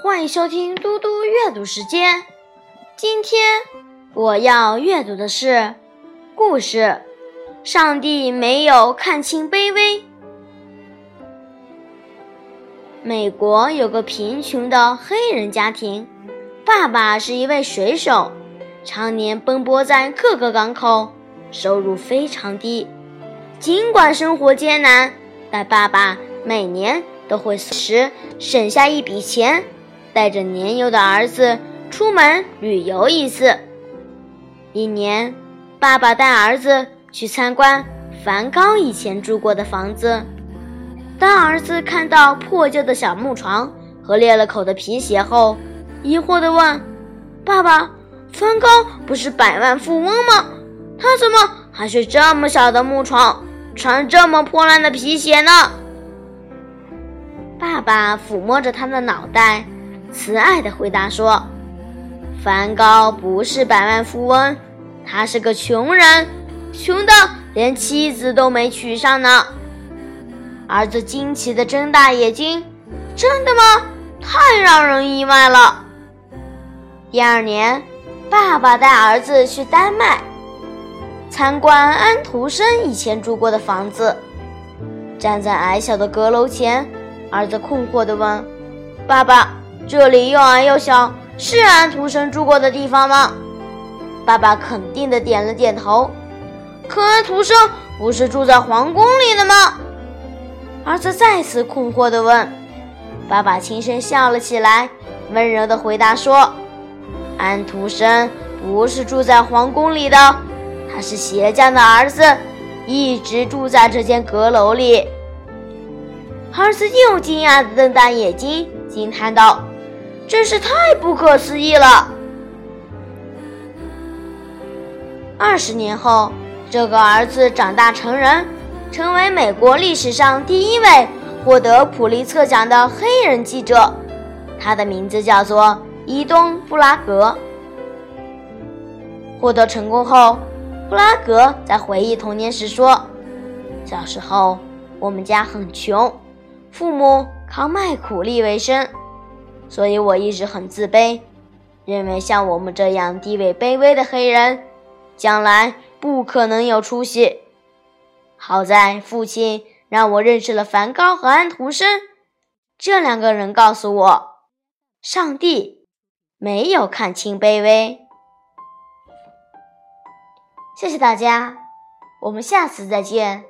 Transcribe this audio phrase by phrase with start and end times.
[0.00, 2.22] 欢迎收听嘟嘟阅读时间。
[2.96, 3.42] 今天
[4.14, 5.74] 我要阅读的是
[6.36, 7.02] 故事
[7.68, 9.98] 《上帝没有看清卑微》。
[13.02, 16.06] 美国有个贫穷的黑人家庭，
[16.64, 18.30] 爸爸是一位水手，
[18.84, 21.12] 常年奔波在各个港口，
[21.50, 22.86] 收入非常低。
[23.58, 25.12] 尽管生活艰难，
[25.50, 29.64] 但爸爸每年都会时省下一笔钱。
[30.12, 31.58] 带着年幼的儿子
[31.90, 33.56] 出门旅游一次。
[34.72, 35.34] 一年，
[35.78, 37.84] 爸爸带儿子去参观
[38.24, 40.22] 梵高以前住过的房子。
[41.18, 45.56] 当儿子看到破旧的小木床和裂了口的皮鞋后，
[46.02, 46.80] 疑惑地问
[47.44, 47.90] ：“爸爸，
[48.32, 48.68] 梵高
[49.06, 50.44] 不是百万富翁吗？
[50.98, 51.38] 他怎么
[51.72, 53.44] 还睡这么小的木床，
[53.74, 55.50] 穿这么破烂的皮鞋呢？”
[57.58, 59.64] 爸爸抚摸着他的脑袋。
[60.12, 61.42] 慈爱的回答说
[62.42, 64.56] ：“梵高不是百万富翁，
[65.06, 66.26] 他是个穷人，
[66.72, 67.12] 穷的
[67.54, 69.44] 连妻子都没娶上呢。”
[70.66, 72.64] 儿子惊奇的睁大眼睛
[73.14, 73.82] ：“真的吗？
[74.20, 75.84] 太让人意外了！”
[77.10, 77.82] 第二年，
[78.28, 80.18] 爸爸带儿子去丹麦
[81.30, 84.16] 参观安徒生以前住过的房子。
[85.18, 86.86] 站在矮小的阁楼前，
[87.30, 88.44] 儿子困惑地问
[89.06, 89.54] ：“爸爸。”
[89.88, 93.32] 这里又矮又小，是安徒生住过的地方吗？
[94.26, 96.10] 爸爸肯定的点了点头。
[96.86, 97.56] 可安徒生
[97.98, 99.78] 不是住在皇宫里的吗？
[100.84, 102.52] 儿子再次困惑的问。
[103.30, 104.90] 爸爸轻声笑了起来，
[105.32, 106.52] 温柔的回答说
[107.38, 108.28] ：“安徒生
[108.62, 110.16] 不是住在皇宫里的，
[110.94, 112.22] 他是鞋匠的儿子，
[112.86, 115.08] 一直住在这间阁楼里。”
[116.54, 119.62] 儿子又惊讶的瞪大眼睛，惊叹道。
[120.28, 122.06] 真是太不可思议了！
[125.38, 126.30] 二十年后，
[126.68, 128.46] 这个儿子长大成人，
[128.92, 131.08] 成为美国历史上第一位
[131.44, 133.90] 获得普利策奖的黑人记者。
[134.60, 137.34] 他的名字叫做伊东·布拉格。
[139.40, 140.36] 获得成功后，
[140.90, 143.00] 布拉格在回忆童年时说
[143.86, 144.58] ：“小时候，
[145.00, 146.12] 我们家很穷，
[146.70, 148.86] 父母靠卖苦力为生。”
[149.68, 151.20] 所以我一直很自卑，
[151.84, 154.64] 认为像我们这样地位卑微的黑人，
[155.16, 157.40] 将来不可能有出息。
[158.36, 162.00] 好在父亲让我认识了梵高和安徒生，
[162.78, 164.28] 这两个人告诉我，
[165.02, 165.86] 上帝
[166.38, 167.98] 没有看清卑微。
[170.80, 171.58] 谢谢大家，
[172.22, 173.44] 我们下次再见。